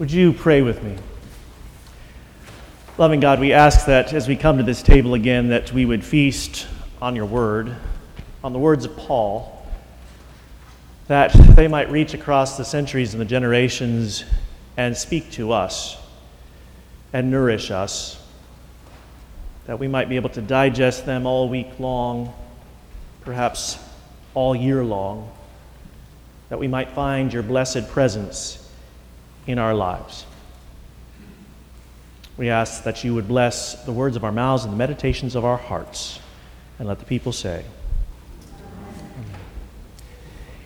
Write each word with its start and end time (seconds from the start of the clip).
Would 0.00 0.10
you 0.10 0.32
pray 0.32 0.62
with 0.62 0.82
me? 0.82 0.96
Loving 2.96 3.20
God, 3.20 3.38
we 3.38 3.52
ask 3.52 3.84
that 3.84 4.14
as 4.14 4.26
we 4.26 4.34
come 4.34 4.56
to 4.56 4.62
this 4.62 4.82
table 4.82 5.12
again, 5.12 5.50
that 5.50 5.74
we 5.74 5.84
would 5.84 6.02
feast 6.02 6.66
on 7.02 7.14
your 7.14 7.26
word, 7.26 7.76
on 8.42 8.54
the 8.54 8.58
words 8.58 8.86
of 8.86 8.96
Paul, 8.96 9.66
that 11.08 11.34
they 11.54 11.68
might 11.68 11.90
reach 11.90 12.14
across 12.14 12.56
the 12.56 12.64
centuries 12.64 13.12
and 13.12 13.20
the 13.20 13.26
generations 13.26 14.24
and 14.78 14.96
speak 14.96 15.32
to 15.32 15.52
us 15.52 15.98
and 17.12 17.30
nourish 17.30 17.70
us, 17.70 18.26
that 19.66 19.78
we 19.78 19.86
might 19.86 20.08
be 20.08 20.16
able 20.16 20.30
to 20.30 20.40
digest 20.40 21.04
them 21.04 21.26
all 21.26 21.46
week 21.46 21.78
long, 21.78 22.32
perhaps 23.20 23.78
all 24.32 24.56
year 24.56 24.82
long, 24.82 25.30
that 26.48 26.58
we 26.58 26.68
might 26.68 26.88
find 26.92 27.34
your 27.34 27.42
blessed 27.42 27.86
presence 27.90 28.66
in 29.50 29.58
our 29.58 29.74
lives. 29.74 30.24
We 32.36 32.48
ask 32.48 32.84
that 32.84 33.04
you 33.04 33.14
would 33.14 33.28
bless 33.28 33.84
the 33.84 33.92
words 33.92 34.16
of 34.16 34.24
our 34.24 34.32
mouths 34.32 34.64
and 34.64 34.72
the 34.72 34.76
meditations 34.76 35.34
of 35.36 35.44
our 35.44 35.58
hearts. 35.58 36.20
And 36.78 36.88
let 36.88 36.98
the 36.98 37.04
people 37.04 37.32
say, 37.32 37.64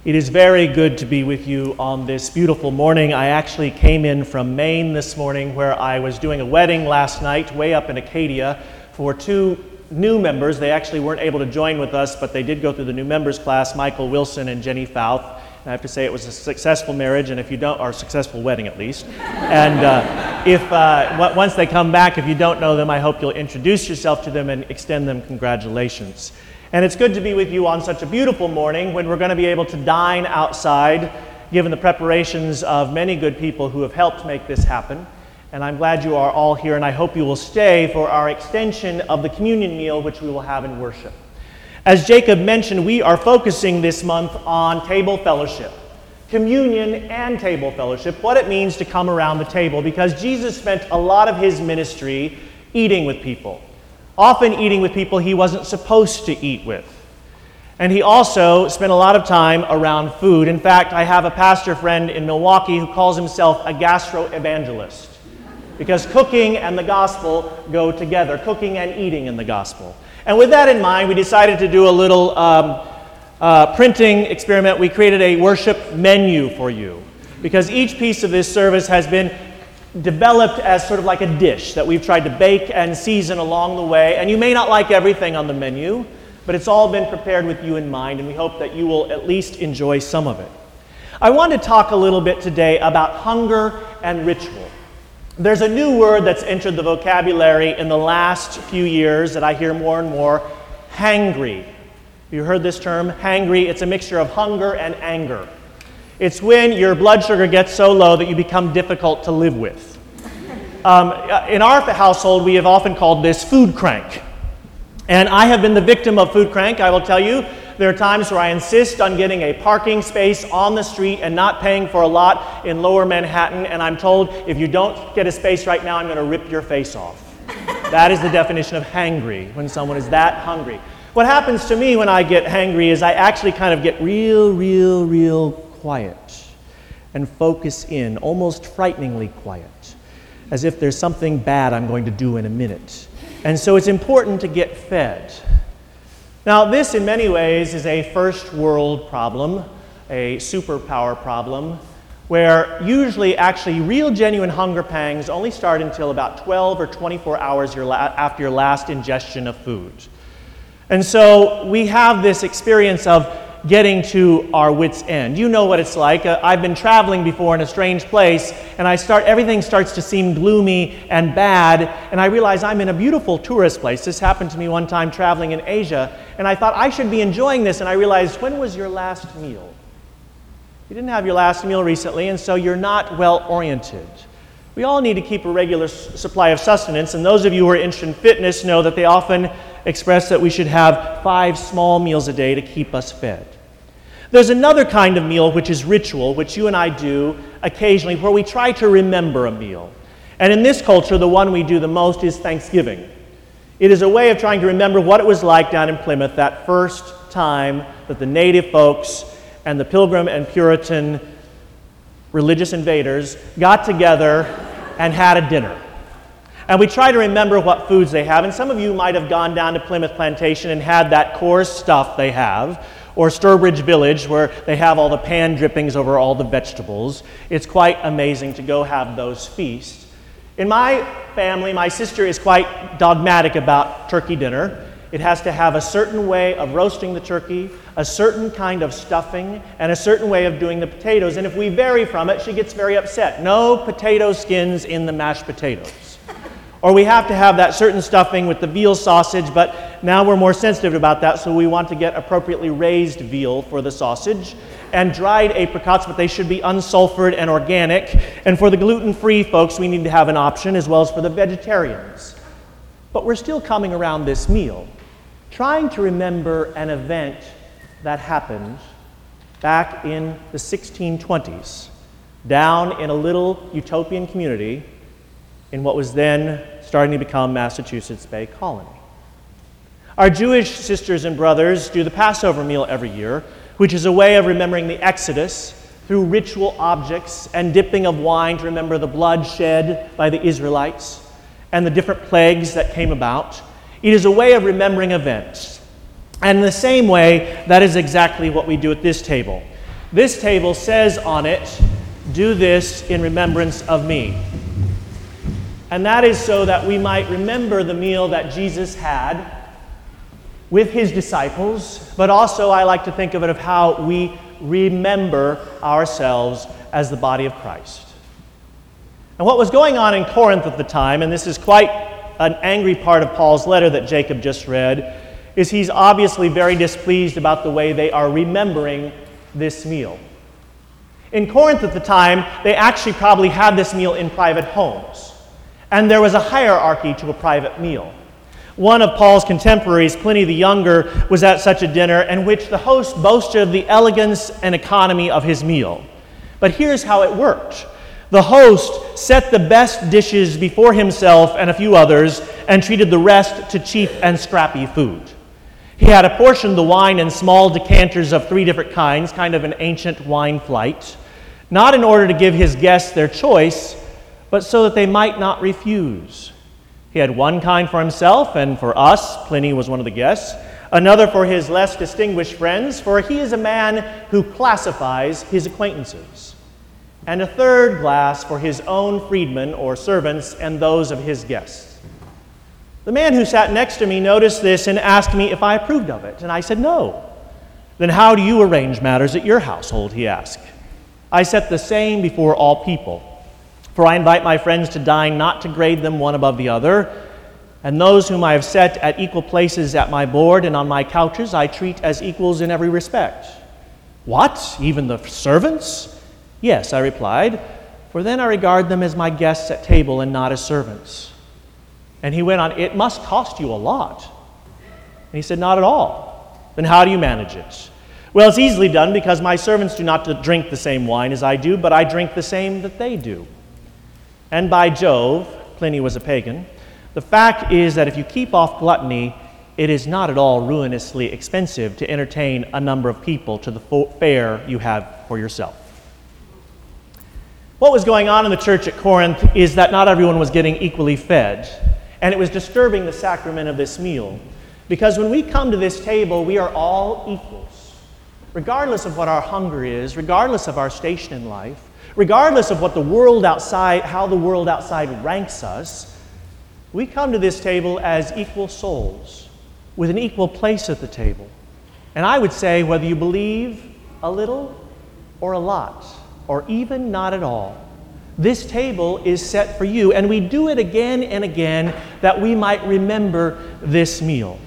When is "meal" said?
39.78-40.02, 179.36-179.72, 181.64-181.82, 195.24-195.52, 199.52-199.92, 264.48-264.86, 282.62-282.86, 307.94-308.26, 329.86-330.18, 333.94-334.14, 337.80-338.12, 345.62-346.04, 443.98-444.38, 474.22-474.58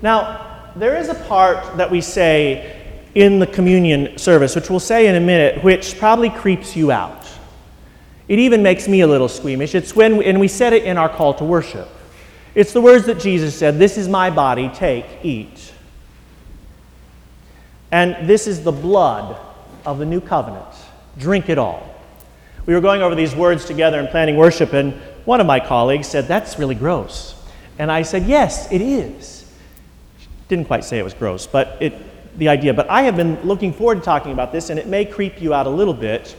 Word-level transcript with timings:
Now, 0.00 0.53
there 0.76 0.96
is 0.96 1.08
a 1.08 1.14
part 1.14 1.76
that 1.76 1.90
we 1.90 2.00
say 2.00 2.80
in 3.14 3.38
the 3.38 3.46
communion 3.46 4.18
service, 4.18 4.56
which 4.56 4.68
we'll 4.68 4.80
say 4.80 5.06
in 5.06 5.14
a 5.14 5.20
minute, 5.20 5.62
which 5.62 5.98
probably 5.98 6.30
creeps 6.30 6.74
you 6.74 6.90
out. 6.90 7.26
It 8.26 8.38
even 8.38 8.62
makes 8.62 8.88
me 8.88 9.02
a 9.02 9.06
little 9.06 9.28
squeamish. 9.28 9.74
It's 9.74 9.94
when, 9.94 10.22
and 10.22 10.40
we 10.40 10.48
said 10.48 10.72
it 10.72 10.84
in 10.84 10.96
our 10.96 11.08
call 11.08 11.34
to 11.34 11.44
worship. 11.44 11.88
It's 12.54 12.72
the 12.72 12.80
words 12.80 13.06
that 13.06 13.18
Jesus 13.20 13.56
said 13.56 13.78
This 13.78 13.98
is 13.98 14.08
my 14.08 14.30
body, 14.30 14.68
take, 14.70 15.06
eat. 15.22 15.72
And 17.92 18.28
this 18.28 18.46
is 18.46 18.64
the 18.64 18.72
blood 18.72 19.38
of 19.86 19.98
the 19.98 20.06
new 20.06 20.20
covenant. 20.20 20.66
Drink 21.18 21.48
it 21.48 21.58
all. 21.58 21.94
We 22.66 22.74
were 22.74 22.80
going 22.80 23.02
over 23.02 23.14
these 23.14 23.34
words 23.36 23.66
together 23.66 24.00
and 24.00 24.08
planning 24.08 24.36
worship, 24.36 24.72
and 24.72 24.94
one 25.24 25.40
of 25.40 25.46
my 25.46 25.60
colleagues 25.60 26.08
said, 26.08 26.26
That's 26.26 26.58
really 26.58 26.74
gross. 26.74 27.40
And 27.78 27.92
I 27.92 28.02
said, 28.02 28.24
Yes, 28.24 28.70
it 28.72 28.80
is. 28.80 29.43
Didn't 30.48 30.66
quite 30.66 30.84
say 30.84 30.98
it 30.98 31.02
was 31.02 31.14
gross, 31.14 31.46
but 31.46 31.76
it, 31.80 31.94
the 32.38 32.48
idea. 32.48 32.74
But 32.74 32.90
I 32.90 33.02
have 33.02 33.16
been 33.16 33.40
looking 33.42 33.72
forward 33.72 33.96
to 33.96 34.00
talking 34.02 34.32
about 34.32 34.52
this, 34.52 34.70
and 34.70 34.78
it 34.78 34.86
may 34.86 35.04
creep 35.04 35.40
you 35.40 35.54
out 35.54 35.66
a 35.66 35.70
little 35.70 35.94
bit. 35.94 36.36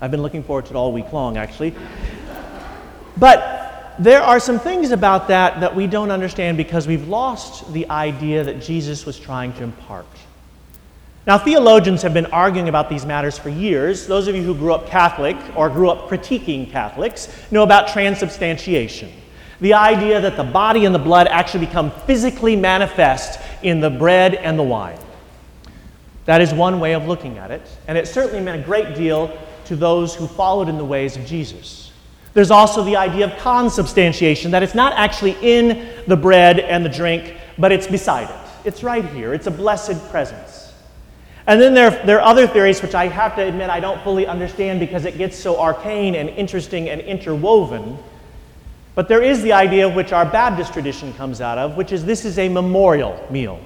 I've 0.00 0.10
been 0.10 0.22
looking 0.22 0.42
forward 0.42 0.66
to 0.66 0.72
it 0.72 0.76
all 0.76 0.92
week 0.92 1.12
long, 1.12 1.36
actually. 1.36 1.74
But 3.16 3.94
there 3.98 4.20
are 4.20 4.38
some 4.38 4.58
things 4.58 4.90
about 4.90 5.28
that 5.28 5.60
that 5.60 5.74
we 5.74 5.86
don't 5.86 6.10
understand 6.10 6.58
because 6.58 6.86
we've 6.86 7.08
lost 7.08 7.72
the 7.72 7.88
idea 7.88 8.44
that 8.44 8.60
Jesus 8.60 9.06
was 9.06 9.18
trying 9.18 9.54
to 9.54 9.62
impart. 9.62 10.06
Now, 11.26 11.38
theologians 11.38 12.02
have 12.02 12.14
been 12.14 12.26
arguing 12.26 12.68
about 12.68 12.88
these 12.88 13.04
matters 13.04 13.36
for 13.36 13.48
years. 13.48 14.06
Those 14.06 14.28
of 14.28 14.36
you 14.36 14.42
who 14.42 14.54
grew 14.54 14.72
up 14.72 14.86
Catholic 14.86 15.36
or 15.56 15.68
grew 15.68 15.90
up 15.90 16.08
critiquing 16.08 16.70
Catholics 16.70 17.28
know 17.50 17.62
about 17.62 17.88
transubstantiation. 17.88 19.10
The 19.60 19.74
idea 19.74 20.20
that 20.20 20.36
the 20.36 20.44
body 20.44 20.84
and 20.84 20.94
the 20.94 20.98
blood 20.98 21.28
actually 21.28 21.66
become 21.66 21.90
physically 22.06 22.56
manifest 22.56 23.40
in 23.62 23.80
the 23.80 23.90
bread 23.90 24.34
and 24.34 24.58
the 24.58 24.62
wine. 24.62 24.98
That 26.26 26.40
is 26.40 26.52
one 26.52 26.80
way 26.80 26.94
of 26.94 27.06
looking 27.06 27.38
at 27.38 27.50
it, 27.50 27.62
and 27.86 27.96
it 27.96 28.08
certainly 28.08 28.42
meant 28.42 28.60
a 28.60 28.64
great 28.64 28.94
deal 28.94 29.36
to 29.66 29.76
those 29.76 30.14
who 30.14 30.26
followed 30.26 30.68
in 30.68 30.76
the 30.76 30.84
ways 30.84 31.16
of 31.16 31.24
Jesus. 31.24 31.92
There's 32.34 32.50
also 32.50 32.84
the 32.84 32.96
idea 32.96 33.24
of 33.26 33.38
consubstantiation, 33.38 34.50
that 34.50 34.62
it's 34.62 34.74
not 34.74 34.92
actually 34.92 35.36
in 35.40 35.88
the 36.06 36.16
bread 36.16 36.60
and 36.60 36.84
the 36.84 36.88
drink, 36.88 37.34
but 37.56 37.72
it's 37.72 37.86
beside 37.86 38.28
it. 38.28 38.66
It's 38.66 38.82
right 38.82 39.04
here, 39.04 39.32
it's 39.32 39.46
a 39.46 39.50
blessed 39.50 40.10
presence. 40.10 40.74
And 41.46 41.60
then 41.60 41.74
there, 41.74 41.90
there 42.04 42.18
are 42.18 42.28
other 42.28 42.46
theories 42.46 42.82
which 42.82 42.94
I 42.94 43.06
have 43.06 43.36
to 43.36 43.42
admit 43.42 43.70
I 43.70 43.78
don't 43.78 44.02
fully 44.02 44.26
understand 44.26 44.80
because 44.80 45.04
it 45.04 45.16
gets 45.16 45.38
so 45.38 45.60
arcane 45.60 46.16
and 46.16 46.28
interesting 46.28 46.88
and 46.90 47.00
interwoven. 47.00 47.96
But 48.96 49.08
there 49.08 49.22
is 49.22 49.42
the 49.42 49.52
idea 49.52 49.86
which 49.88 50.12
our 50.12 50.24
Baptist 50.24 50.72
tradition 50.72 51.12
comes 51.12 51.42
out 51.42 51.58
of, 51.58 51.76
which 51.76 51.92
is 51.92 52.04
this 52.04 52.24
is 52.24 52.38
a 52.38 52.48
memorial 52.48 53.24
meal. 53.30 53.60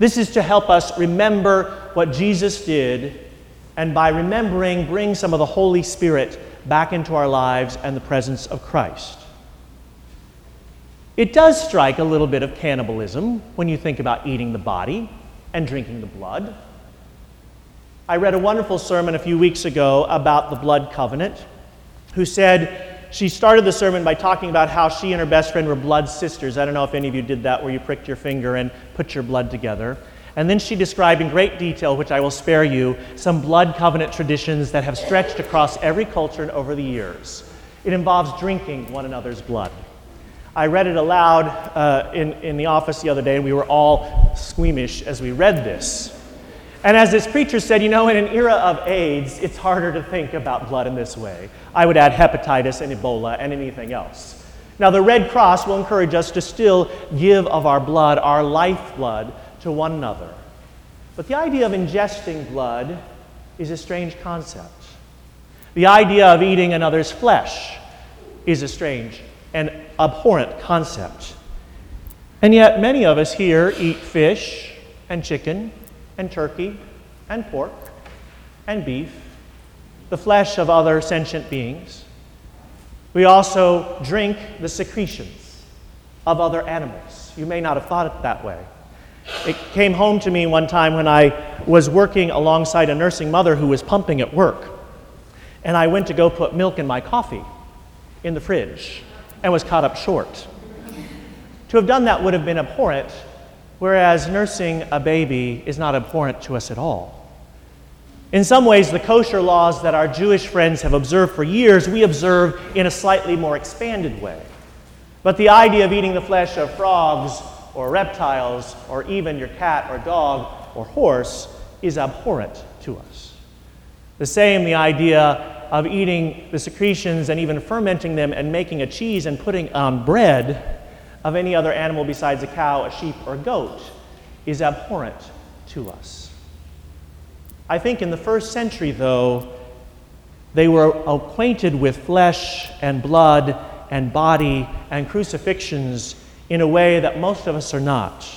This 0.00 0.18
is 0.18 0.32
to 0.32 0.42
help 0.42 0.68
us 0.68 0.98
remember 0.98 1.90
what 1.94 2.12
Jesus 2.12 2.64
did, 2.64 3.30
and 3.76 3.94
by 3.94 4.08
remembering, 4.08 4.86
bring 4.86 5.14
some 5.14 5.32
of 5.32 5.38
the 5.38 5.46
Holy 5.46 5.84
Spirit 5.84 6.40
back 6.66 6.92
into 6.92 7.14
our 7.14 7.28
lives 7.28 7.78
and 7.84 7.96
the 7.96 8.00
presence 8.00 8.46
of 8.48 8.62
Christ. 8.62 9.20
It 11.16 11.32
does 11.32 11.64
strike 11.64 12.00
a 12.00 12.04
little 12.04 12.26
bit 12.26 12.42
of 12.42 12.56
cannibalism 12.56 13.38
when 13.54 13.68
you 13.68 13.76
think 13.76 14.00
about 14.00 14.26
eating 14.26 14.52
the 14.52 14.58
body 14.58 15.08
and 15.52 15.68
drinking 15.68 16.00
the 16.00 16.08
blood. 16.08 16.52
I 18.08 18.16
read 18.16 18.34
a 18.34 18.38
wonderful 18.40 18.80
sermon 18.80 19.14
a 19.14 19.20
few 19.20 19.38
weeks 19.38 19.66
ago 19.66 20.04
about 20.08 20.50
the 20.50 20.56
blood 20.56 20.90
covenant, 20.92 21.46
who 22.14 22.24
said 22.24 22.83
she 23.14 23.28
started 23.28 23.64
the 23.64 23.70
sermon 23.70 24.02
by 24.02 24.14
talking 24.14 24.50
about 24.50 24.68
how 24.68 24.88
she 24.88 25.12
and 25.12 25.20
her 25.20 25.26
best 25.26 25.52
friend 25.52 25.68
were 25.68 25.76
blood 25.76 26.08
sisters. 26.08 26.58
I 26.58 26.64
don't 26.64 26.74
know 26.74 26.82
if 26.82 26.94
any 26.94 27.06
of 27.06 27.14
you 27.14 27.22
did 27.22 27.44
that 27.44 27.62
where 27.62 27.72
you 27.72 27.78
pricked 27.78 28.08
your 28.08 28.16
finger 28.16 28.56
and 28.56 28.72
put 28.94 29.14
your 29.14 29.22
blood 29.22 29.52
together. 29.52 29.96
And 30.34 30.50
then 30.50 30.58
she 30.58 30.74
described 30.74 31.20
in 31.20 31.28
great 31.28 31.56
detail, 31.56 31.96
which 31.96 32.10
I 32.10 32.18
will 32.18 32.32
spare 32.32 32.64
you, 32.64 32.96
some 33.14 33.40
blood 33.40 33.76
covenant 33.76 34.12
traditions 34.12 34.72
that 34.72 34.82
have 34.82 34.98
stretched 34.98 35.38
across 35.38 35.76
every 35.76 36.04
culture 36.04 36.42
and 36.42 36.50
over 36.50 36.74
the 36.74 36.82
years. 36.82 37.48
It 37.84 37.92
involves 37.92 38.36
drinking 38.40 38.92
one 38.92 39.04
another's 39.04 39.40
blood. 39.40 39.70
I 40.56 40.66
read 40.66 40.88
it 40.88 40.96
aloud 40.96 41.46
uh, 41.46 42.10
in, 42.14 42.32
in 42.42 42.56
the 42.56 42.66
office 42.66 43.00
the 43.00 43.10
other 43.10 43.22
day, 43.22 43.36
and 43.36 43.44
we 43.44 43.52
were 43.52 43.66
all 43.66 44.34
squeamish 44.34 45.02
as 45.02 45.22
we 45.22 45.30
read 45.30 45.58
this. 45.58 46.13
And 46.84 46.98
as 46.98 47.10
this 47.10 47.26
preacher 47.26 47.60
said, 47.60 47.82
you 47.82 47.88
know, 47.88 48.08
in 48.08 48.16
an 48.18 48.28
era 48.28 48.52
of 48.52 48.86
AIDS, 48.86 49.38
it's 49.38 49.56
harder 49.56 49.90
to 49.94 50.02
think 50.02 50.34
about 50.34 50.68
blood 50.68 50.86
in 50.86 50.94
this 50.94 51.16
way. 51.16 51.48
I 51.74 51.86
would 51.86 51.96
add 51.96 52.12
hepatitis 52.12 52.82
and 52.82 52.92
Ebola 52.92 53.36
and 53.40 53.54
anything 53.54 53.94
else. 53.94 54.44
Now, 54.78 54.90
the 54.90 55.00
Red 55.00 55.30
Cross 55.30 55.66
will 55.66 55.78
encourage 55.78 56.12
us 56.12 56.30
to 56.32 56.42
still 56.42 56.90
give 57.16 57.46
of 57.46 57.64
our 57.64 57.80
blood, 57.80 58.18
our 58.18 58.42
lifeblood, 58.42 59.32
to 59.60 59.72
one 59.72 59.92
another. 59.92 60.34
But 61.16 61.26
the 61.26 61.36
idea 61.36 61.64
of 61.64 61.72
ingesting 61.72 62.46
blood 62.50 62.98
is 63.56 63.70
a 63.70 63.78
strange 63.78 64.20
concept. 64.20 64.84
The 65.72 65.86
idea 65.86 66.26
of 66.26 66.42
eating 66.42 66.74
another's 66.74 67.10
flesh 67.10 67.78
is 68.44 68.62
a 68.62 68.68
strange 68.68 69.22
and 69.54 69.72
abhorrent 69.98 70.60
concept. 70.60 71.34
And 72.42 72.52
yet, 72.52 72.78
many 72.78 73.06
of 73.06 73.16
us 73.16 73.32
here 73.32 73.72
eat 73.78 73.96
fish 73.96 74.74
and 75.08 75.24
chicken 75.24 75.72
and 76.18 76.30
turkey 76.30 76.78
and 77.28 77.46
pork 77.46 77.72
and 78.66 78.84
beef, 78.84 79.12
the 80.10 80.18
flesh 80.18 80.58
of 80.58 80.70
other 80.70 81.00
sentient 81.00 81.48
beings. 81.50 82.04
We 83.12 83.24
also 83.24 84.00
drink 84.02 84.36
the 84.60 84.68
secretions 84.68 85.62
of 86.26 86.40
other 86.40 86.66
animals. 86.66 87.32
You 87.36 87.46
may 87.46 87.60
not 87.60 87.76
have 87.76 87.86
thought 87.86 88.06
it 88.06 88.22
that 88.22 88.44
way. 88.44 88.64
It 89.46 89.56
came 89.72 89.92
home 89.92 90.20
to 90.20 90.30
me 90.30 90.46
one 90.46 90.66
time 90.66 90.94
when 90.94 91.08
I 91.08 91.60
was 91.66 91.88
working 91.88 92.30
alongside 92.30 92.90
a 92.90 92.94
nursing 92.94 93.30
mother 93.30 93.56
who 93.56 93.68
was 93.68 93.82
pumping 93.82 94.20
at 94.20 94.34
work. 94.34 94.70
And 95.62 95.76
I 95.76 95.86
went 95.86 96.08
to 96.08 96.14
go 96.14 96.28
put 96.28 96.54
milk 96.54 96.78
in 96.78 96.86
my 96.86 97.00
coffee 97.00 97.42
in 98.22 98.34
the 98.34 98.40
fridge 98.40 99.02
and 99.42 99.52
was 99.52 99.64
caught 99.64 99.84
up 99.84 99.96
short. 99.96 100.46
To 101.68 101.76
have 101.76 101.86
done 101.86 102.04
that 102.04 102.22
would 102.22 102.34
have 102.34 102.44
been 102.44 102.58
abhorrent, 102.58 103.10
whereas 103.84 104.28
nursing 104.28 104.82
a 104.92 104.98
baby 104.98 105.62
is 105.66 105.78
not 105.78 105.94
abhorrent 105.94 106.40
to 106.40 106.56
us 106.56 106.70
at 106.70 106.78
all. 106.78 107.30
In 108.32 108.42
some 108.42 108.64
ways, 108.64 108.90
the 108.90 108.98
kosher 108.98 109.42
laws 109.42 109.82
that 109.82 109.92
our 109.92 110.08
Jewish 110.08 110.46
friends 110.46 110.80
have 110.80 110.94
observed 110.94 111.34
for 111.34 111.44
years, 111.44 111.86
we 111.86 112.02
observe 112.02 112.58
in 112.74 112.86
a 112.86 112.90
slightly 112.90 113.36
more 113.36 113.58
expanded 113.58 114.22
way. 114.22 114.40
But 115.22 115.36
the 115.36 115.50
idea 115.50 115.84
of 115.84 115.92
eating 115.92 116.14
the 116.14 116.22
flesh 116.22 116.56
of 116.56 116.74
frogs 116.78 117.42
or 117.74 117.90
reptiles 117.90 118.74
or 118.88 119.04
even 119.04 119.38
your 119.38 119.48
cat 119.48 119.90
or 119.90 119.98
dog 119.98 120.50
or 120.74 120.86
horse 120.86 121.46
is 121.82 121.98
abhorrent 121.98 122.64
to 122.84 122.96
us. 122.96 123.34
The 124.16 124.24
same, 124.24 124.64
the 124.64 124.76
idea 124.76 125.66
of 125.70 125.86
eating 125.86 126.48
the 126.50 126.58
secretions 126.58 127.28
and 127.28 127.38
even 127.38 127.60
fermenting 127.60 128.16
them 128.16 128.32
and 128.32 128.50
making 128.50 128.80
a 128.80 128.86
cheese 128.86 129.26
and 129.26 129.38
putting 129.38 129.70
on 129.74 130.06
bread 130.06 130.80
of 131.24 131.34
any 131.34 131.54
other 131.54 131.72
animal 131.72 132.04
besides 132.04 132.42
a 132.42 132.46
cow, 132.46 132.84
a 132.84 132.90
sheep, 132.90 133.16
or 133.26 133.34
a 133.34 133.38
goat 133.38 133.80
is 134.46 134.60
abhorrent 134.60 135.30
to 135.68 135.90
us. 135.90 136.30
I 137.68 137.78
think 137.78 138.02
in 138.02 138.10
the 138.10 138.16
first 138.16 138.52
century, 138.52 138.90
though, 138.90 139.50
they 140.52 140.68
were 140.68 140.90
acquainted 141.06 141.74
with 141.74 141.96
flesh 141.96 142.70
and 142.82 143.02
blood 143.02 143.56
and 143.90 144.12
body 144.12 144.68
and 144.90 145.08
crucifixions 145.08 146.14
in 146.50 146.60
a 146.60 146.68
way 146.68 147.00
that 147.00 147.18
most 147.18 147.46
of 147.46 147.56
us 147.56 147.72
are 147.72 147.80
not. 147.80 148.28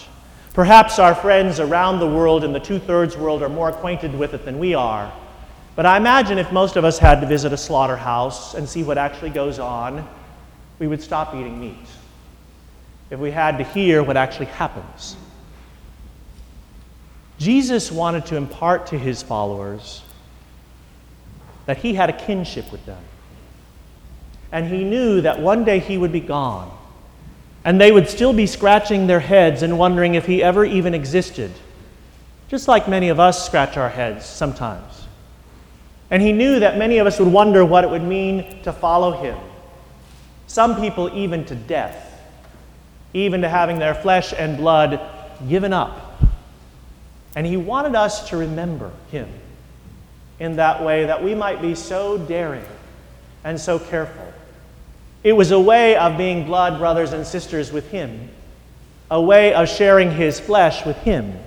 Perhaps 0.54 0.98
our 0.98 1.14
friends 1.14 1.60
around 1.60 2.00
the 2.00 2.08
world 2.08 2.44
in 2.44 2.54
the 2.54 2.60
two 2.60 2.80
thirds 2.80 3.16
world 3.18 3.44
are 3.44 3.50
more 3.50 3.70
acquainted 3.70 4.18
with 4.18 4.34
it 4.34 4.46
than 4.46 4.58
we 4.58 4.74
are. 4.74 5.12
But 5.76 5.86
I 5.86 5.98
imagine 5.98 6.40
if 6.40 6.52
most 6.52 6.78
of 6.78 6.84
us 6.84 6.98
had 6.98 7.22
to 7.22 7.28
visit 7.28 7.54
a 7.54 7.58
slaughterhouse 7.58 8.56
and 8.56 8.68
see 8.68 8.82
what 8.82 8.98
actually 8.98 9.30
goes 9.30 9.60
on, 9.60 10.08
we 10.80 10.88
would 10.88 11.04
stop 11.04 11.36
eating 11.36 11.60
meat. 11.60 11.76
If 13.10 13.20
we 13.20 13.32
had 13.32 13.58
to 13.58 13.64
hear 13.64 14.04
what 14.04 14.18
actually 14.18 14.48
happens. 14.48 15.16
Jesus 17.38 17.92
wanted 17.92 18.26
to 18.28 18.36
impart 18.36 18.88
to 18.88 18.98
his 18.98 19.22
followers 19.22 20.02
that 21.66 21.78
he 21.78 21.94
had 21.94 22.10
a 22.10 22.14
kinship 22.14 22.72
with 22.72 22.86
them. 22.86 23.02
And 24.52 24.68
he 24.68 24.84
knew 24.84 25.22
that 25.22 25.40
one 25.40 25.64
day 25.64 25.80
he 25.80 25.98
would 25.98 26.12
be 26.12 26.22
gone. 26.22 26.72
And 27.64 27.80
they 27.80 27.92
would 27.92 28.10
still 28.10 28.34
be 28.34 28.48
scratching 28.48 29.08
their 29.08 29.20
heads 29.20 29.62
and 29.62 29.78
wondering 29.78 30.16
if 30.16 30.26
he 30.26 30.42
ever 30.42 30.64
even 30.64 30.94
existed. 30.94 31.52
Just 32.48 32.68
like 32.68 32.88
many 32.88 33.10
of 33.10 33.20
us 33.20 33.46
scratch 33.46 33.76
our 33.76 33.90
heads 33.90 34.26
sometimes. 34.26 35.06
And 36.10 36.22
he 36.22 36.32
knew 36.32 36.60
that 36.60 36.78
many 36.78 36.98
of 37.00 37.08
us 37.08 37.20
would 37.20 37.28
wonder 37.28 37.66
what 37.66 37.84
it 37.84 37.90
would 37.90 38.04
mean 38.04 38.62
to 38.64 38.72
follow 38.72 39.12
him. 39.12 39.38
Some 40.48 40.80
people, 40.80 41.14
even 41.14 41.44
to 41.46 41.56
death, 41.56 42.07
even 43.26 43.42
to 43.42 43.50
having 43.50 43.80
their 43.80 43.96
flesh 43.96 44.34
and 44.38 44.58
blood 44.58 45.00
given 45.48 45.74
up. 45.74 46.22
And 47.36 47.46
he 47.46 47.58
wanted 47.58 47.96
us 47.96 48.30
to 48.30 48.38
remember 48.38 48.92
him 49.12 49.30
in 50.40 50.56
that 50.58 50.84
way 50.84 51.06
that 51.06 51.24
we 51.24 51.34
might 51.34 51.62
be 51.62 51.76
so 51.76 52.18
daring 52.18 52.66
and 53.44 53.60
so 53.60 53.80
careful. 53.80 54.34
It 55.24 55.34
was 55.34 55.52
a 55.52 55.60
way 55.60 55.96
of 55.96 56.18
being 56.18 56.46
blood 56.46 56.80
brothers 56.80 57.14
and 57.14 57.26
sisters 57.26 57.72
with 57.72 57.90
him, 57.90 58.30
a 59.10 59.22
way 59.22 59.54
of 59.54 59.68
sharing 59.68 60.12
his 60.12 60.40
flesh 60.40 60.86
with 60.86 60.98
him. 60.98 61.38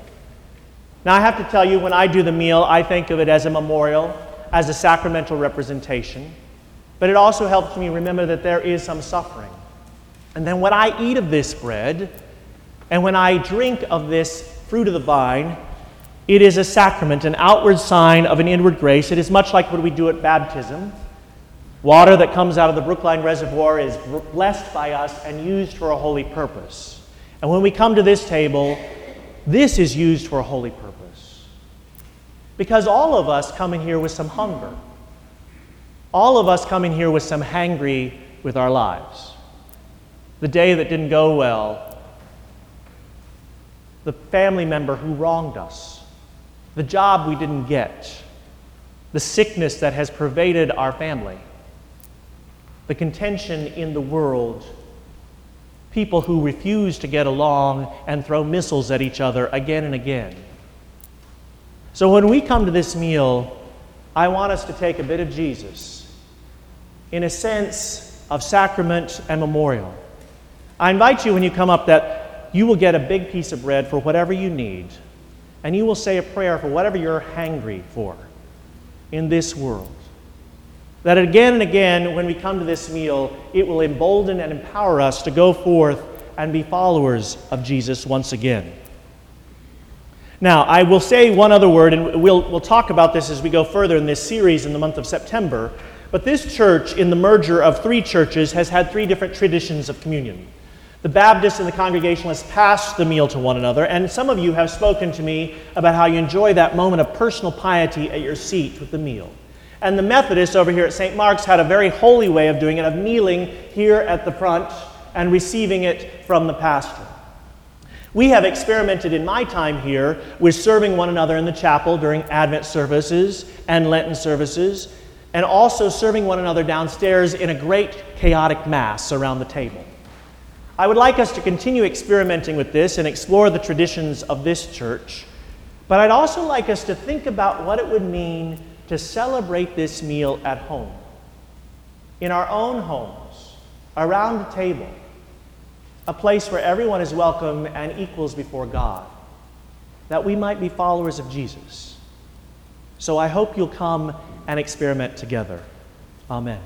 Now, 1.05 1.15
I 1.15 1.21
have 1.21 1.39
to 1.39 1.45
tell 1.45 1.65
you, 1.65 1.79
when 1.79 1.93
I 1.93 2.07
do 2.07 2.23
the 2.23 2.33
meal, 2.33 2.63
I 2.63 2.83
think 2.83 3.11
of 3.11 3.21
it 3.21 3.29
as 3.29 3.47
a 3.47 3.51
memorial 3.51 4.15
as 4.53 4.69
a 4.69 4.75
sacramental 4.75 5.39
representation, 5.39 6.33
but 6.99 7.09
it 7.09 7.17
also 7.17 7.47
helps 7.47 7.77
me 7.77 7.89
remember 7.89 8.27
that 8.27 8.43
there 8.43 8.61
is 8.61 8.83
some 8.83 9.01
suffering. 9.01 9.51
And 10.35 10.47
then 10.47 10.61
when 10.61 10.73
I 10.73 11.01
eat 11.01 11.17
of 11.17 11.31
this 11.31 11.55
bread, 11.55 12.11
and 12.91 13.03
when 13.03 13.17
I 13.17 13.39
drink 13.39 13.85
of 13.91 14.09
this 14.09 14.43
fruit 14.69 14.87
of 14.87 14.95
the 14.95 15.01
vine, 15.01 15.57
it 16.29 16.43
is 16.43 16.57
a 16.57 16.65
sacrament, 16.65 17.25
an 17.25 17.35
outward 17.37 17.79
sign 17.79 18.27
of 18.27 18.39
an 18.39 18.47
inward 18.47 18.79
grace. 18.79 19.11
It 19.11 19.19
is 19.19 19.31
much 19.31 19.53
like 19.53 19.73
what 19.73 19.83
we 19.83 19.91
do 19.91 20.09
at 20.09 20.23
baptism. 20.23 20.93
Water 21.83 22.17
that 22.17 22.33
comes 22.33 22.59
out 22.59 22.69
of 22.69 22.77
the 22.77 22.83
Brookline 22.83 23.23
Reservoir 23.23 23.81
is 23.81 23.97
blessed 24.33 24.73
by 24.73 24.93
us 24.93 25.25
and 25.25 25.45
used 25.45 25.77
for 25.77 25.91
a 25.91 25.97
holy 25.97 26.25
purpose. 26.25 27.01
And 27.43 27.51
when 27.51 27.63
we 27.63 27.71
come 27.71 27.95
to 27.95 28.03
this 28.03 28.29
table, 28.29 28.79
this 29.47 29.79
is 29.79 29.97
used 29.97 30.29
for 30.29 30.39
a 30.41 30.43
holy 30.43 30.71
purpose. 30.71 31.47
Because 32.57 32.87
all 32.87 33.17
of 33.17 33.29
us 33.29 33.51
come 33.53 33.73
in 33.73 33.81
here 33.81 33.99
with 33.99 34.13
some 34.13 34.29
hunger. 34.29 34.77
All 36.13 36.39
of 36.39 36.49
us 36.49 36.65
come 36.67 36.85
in 36.85 36.93
here 36.93 37.11
with 37.11 37.23
some 37.23 37.43
hangry 37.43 38.19
with 38.43 38.57
our 38.57 38.71
lives. 38.71 39.33
The 40.41 40.49
day 40.49 40.75
that 40.75 40.89
didn't 40.89 41.11
go 41.11 41.37
well, 41.37 41.99
the 44.05 44.13
family 44.13 44.65
member 44.65 44.97
who 44.97 45.15
wronged 45.15 45.57
us, 45.57 46.03
the 46.75 46.83
job 46.83 47.29
we 47.29 47.35
didn't 47.35 47.67
get, 47.67 48.23
the 49.13 49.21
sickness 49.21 49.81
that 49.81 49.93
has 49.93 50.09
pervaded 50.09 50.71
our 50.71 50.93
family, 50.93 51.39
the 52.87 52.95
contention 52.95 53.67
in 53.69 53.93
the 53.93 54.01
world, 54.01 54.65
people 55.93 56.21
who 56.21 56.41
refuse 56.41 56.99
to 57.01 57.07
get 57.07 57.27
along 57.27 57.93
and 58.07 58.25
throw 58.25 58.43
missiles 58.45 58.91
at 58.91 59.03
each 59.03 59.21
other 59.21 59.49
again 59.53 59.85
and 59.85 59.95
again. 59.95 60.35
So 61.93 62.13
when 62.13 62.29
we 62.29 62.41
come 62.41 62.67
to 62.67 62.71
this 62.71 62.95
meal, 62.95 63.57
I 64.15 64.29
want 64.29 64.53
us 64.53 64.65
to 64.65 64.73
take 64.73 64.99
a 64.99 65.03
bit 65.03 65.21
of 65.21 65.31
Jesus 65.31 66.11
in 67.13 67.25
a 67.25 67.31
sense 67.31 68.25
of 68.31 68.43
sacrament 68.43 69.21
and 69.29 69.41
memorial. 69.41 69.93
I 70.81 70.91
invite 70.91 71.27
you 71.27 71.35
when 71.35 71.43
you 71.43 71.51
come 71.51 71.69
up 71.69 71.87
that 71.87 72.49
you 72.53 72.67
will 72.67 72.75
get 72.75 72.95
a 72.95 72.99
big 72.99 73.31
piece 73.31 73.53
of 73.53 73.63
bread 73.63 73.87
for 73.87 74.01
whatever 74.01 74.33
you 74.33 74.51
need. 74.51 74.89
and 75.63 75.77
you 75.77 75.85
will 75.85 75.95
say 75.95 76.17
a 76.17 76.23
prayer 76.23 76.59
for 76.59 76.69
whatever 76.69 76.97
you're 76.97 77.21
hangry 77.37 77.83
for 77.95 78.17
in 79.13 79.29
this 79.29 79.55
world. 79.55 79.95
That 81.03 81.19
again 81.19 81.55
and 81.55 81.63
again, 81.63 82.15
when 82.15 82.25
we 82.27 82.35
come 82.35 82.59
to 82.59 82.65
this 82.65 82.91
meal, 82.91 83.37
it 83.53 83.67
will 83.67 83.83
embolden 83.83 84.41
and 84.41 84.53
empower 84.53 85.03
us 85.03 85.23
to 85.23 85.31
go 85.31 85.53
forth 85.53 86.03
and 86.39 86.51
be 86.53 86.63
followers 86.63 87.37
of 87.51 87.63
Jesus 87.63 88.07
once 88.07 88.33
again. 88.33 88.73
Now, 90.41 90.63
I 90.63 90.83
will 90.83 91.01
say 91.01 91.35
one 91.35 91.53
other 91.53 91.69
word, 91.69 91.93
and 91.93 92.23
we'll, 92.23 92.51
we'll 92.51 92.61
talk 92.61 92.89
about 92.89 93.13
this 93.13 93.29
as 93.29 93.43
we 93.43 93.51
go 93.51 93.63
further 93.63 93.99
in 93.99 94.07
this 94.07 94.27
series 94.27 94.65
in 94.65 94.73
the 94.73 94.79
month 94.79 94.97
of 94.97 95.07
September. 95.07 95.71
But 96.11 96.25
this 96.25 96.55
church, 96.55 96.95
in 96.95 97.11
the 97.11 97.17
merger 97.17 97.63
of 97.63 97.83
three 97.83 98.01
churches, 98.01 98.53
has 98.53 98.71
had 98.71 98.91
three 98.91 99.05
different 99.05 99.35
traditions 99.35 99.91
of 99.91 100.01
communion. 100.01 100.47
The 101.03 101.09
Baptists 101.09 101.59
and 101.59 101.67
the 101.67 101.73
Congregationalists 101.73 102.51
pass 102.51 102.93
the 102.93 103.07
meal 103.07 103.27
to 103.29 103.39
one 103.39 103.57
another, 103.57 103.87
and 103.87 104.11
some 104.11 104.29
of 104.29 104.39
you 104.39 104.53
have 104.53 104.69
spoken 104.69 105.11
to 105.13 105.23
me 105.23 105.57
about 105.75 105.95
how 105.95 106.05
you 106.05 106.19
enjoy 106.19 106.53
that 106.53 106.77
moment 106.77 107.01
of 107.01 107.15
personal 107.15 107.51
piety 107.51 108.11
at 108.11 108.21
your 108.21 108.37
seat 108.37 108.79
with 108.79 108.91
the 108.91 108.99
meal. 108.99 109.31
And 109.81 109.99
the 109.99 110.03
Methodists 110.03 110.57
over 110.57 110.71
here 110.71 110.85
at 110.85 110.93
St. 110.93 111.17
Mark's 111.17 111.47
had 111.47 111.59
a 111.59 111.65
very 111.65 111.89
holy 111.89 112.29
way 112.29 112.49
of 112.49 112.61
doing 112.61 112.77
it, 112.77 112.85
of 112.85 112.97
kneeling 112.97 113.47
here 113.73 113.97
at 113.97 114.27
the 114.27 114.33
front 114.33 114.71
and 115.15 115.33
receiving 115.33 115.85
it 115.85 116.27
from 116.27 116.47
the 116.47 116.53
pastor. 116.53 117.07
We 118.13 118.29
have 118.29 118.45
experimented 118.45 119.15
in 119.15 119.25
my 119.25 119.45
time 119.45 119.81
here 119.81 120.21
with 120.39 120.55
serving 120.55 120.99
one 120.99 121.09
another 121.09 121.39
in 121.39 121.47
the 121.47 121.53
chapel 121.53 121.97
during 121.97 122.25
Advent 122.25 122.67
services 122.67 123.51
and 123.69 123.89
Lenten 123.89 124.15
services, 124.15 124.95
and 125.33 125.47
also 125.47 125.89
serving 125.89 126.27
one 126.27 126.41
another 126.41 126.63
downstairs 126.63 127.33
in 127.33 127.49
a 127.49 127.59
great 127.59 128.05
chaotic 128.17 128.67
mass 128.67 129.13
around 129.13 129.39
the 129.39 129.47
table. 129.47 129.83
I 130.81 130.87
would 130.87 130.97
like 130.97 131.19
us 131.19 131.31
to 131.33 131.43
continue 131.43 131.85
experimenting 131.85 132.57
with 132.57 132.73
this 132.73 132.97
and 132.97 133.07
explore 133.07 133.51
the 133.51 133.59
traditions 133.59 134.23
of 134.23 134.45
this 134.45 134.73
church, 134.73 135.27
but 135.89 136.01
I'd 136.01 136.11
also 136.11 136.43
like 136.43 136.71
us 136.71 136.85
to 136.85 136.95
think 136.95 137.27
about 137.27 137.67
what 137.67 137.79
it 137.79 137.87
would 137.87 138.01
mean 138.01 138.59
to 138.89 138.97
celebrate 138.97 139.77
this 139.77 140.03
meal 140.03 140.41
at 140.43 140.57
home, 140.57 140.91
in 142.23 142.33
our 142.33 142.49
own 142.49 142.81
homes, 142.81 143.57
around 143.95 144.39
the 144.39 144.51
table 144.53 144.89
a 146.09 146.15
place 146.15 146.51
where 146.51 146.63
everyone 146.63 147.03
is 147.03 147.13
welcome 147.13 147.67
and 147.67 148.01
equals 148.01 148.35
before 148.35 148.65
God, 148.65 149.07
that 150.09 150.25
we 150.25 150.35
might 150.35 150.61
be 150.61 150.71
followers 150.71 151.19
of 151.19 151.31
Jesus. 151.31 151.99
So 152.99 153.19
I 153.19 153.29
hope 153.29 153.55
you'll 153.55 153.69
come 153.69 154.17
and 154.47 154.59
experiment 154.59 155.19
together. 155.19 155.63
Amen. 156.31 156.63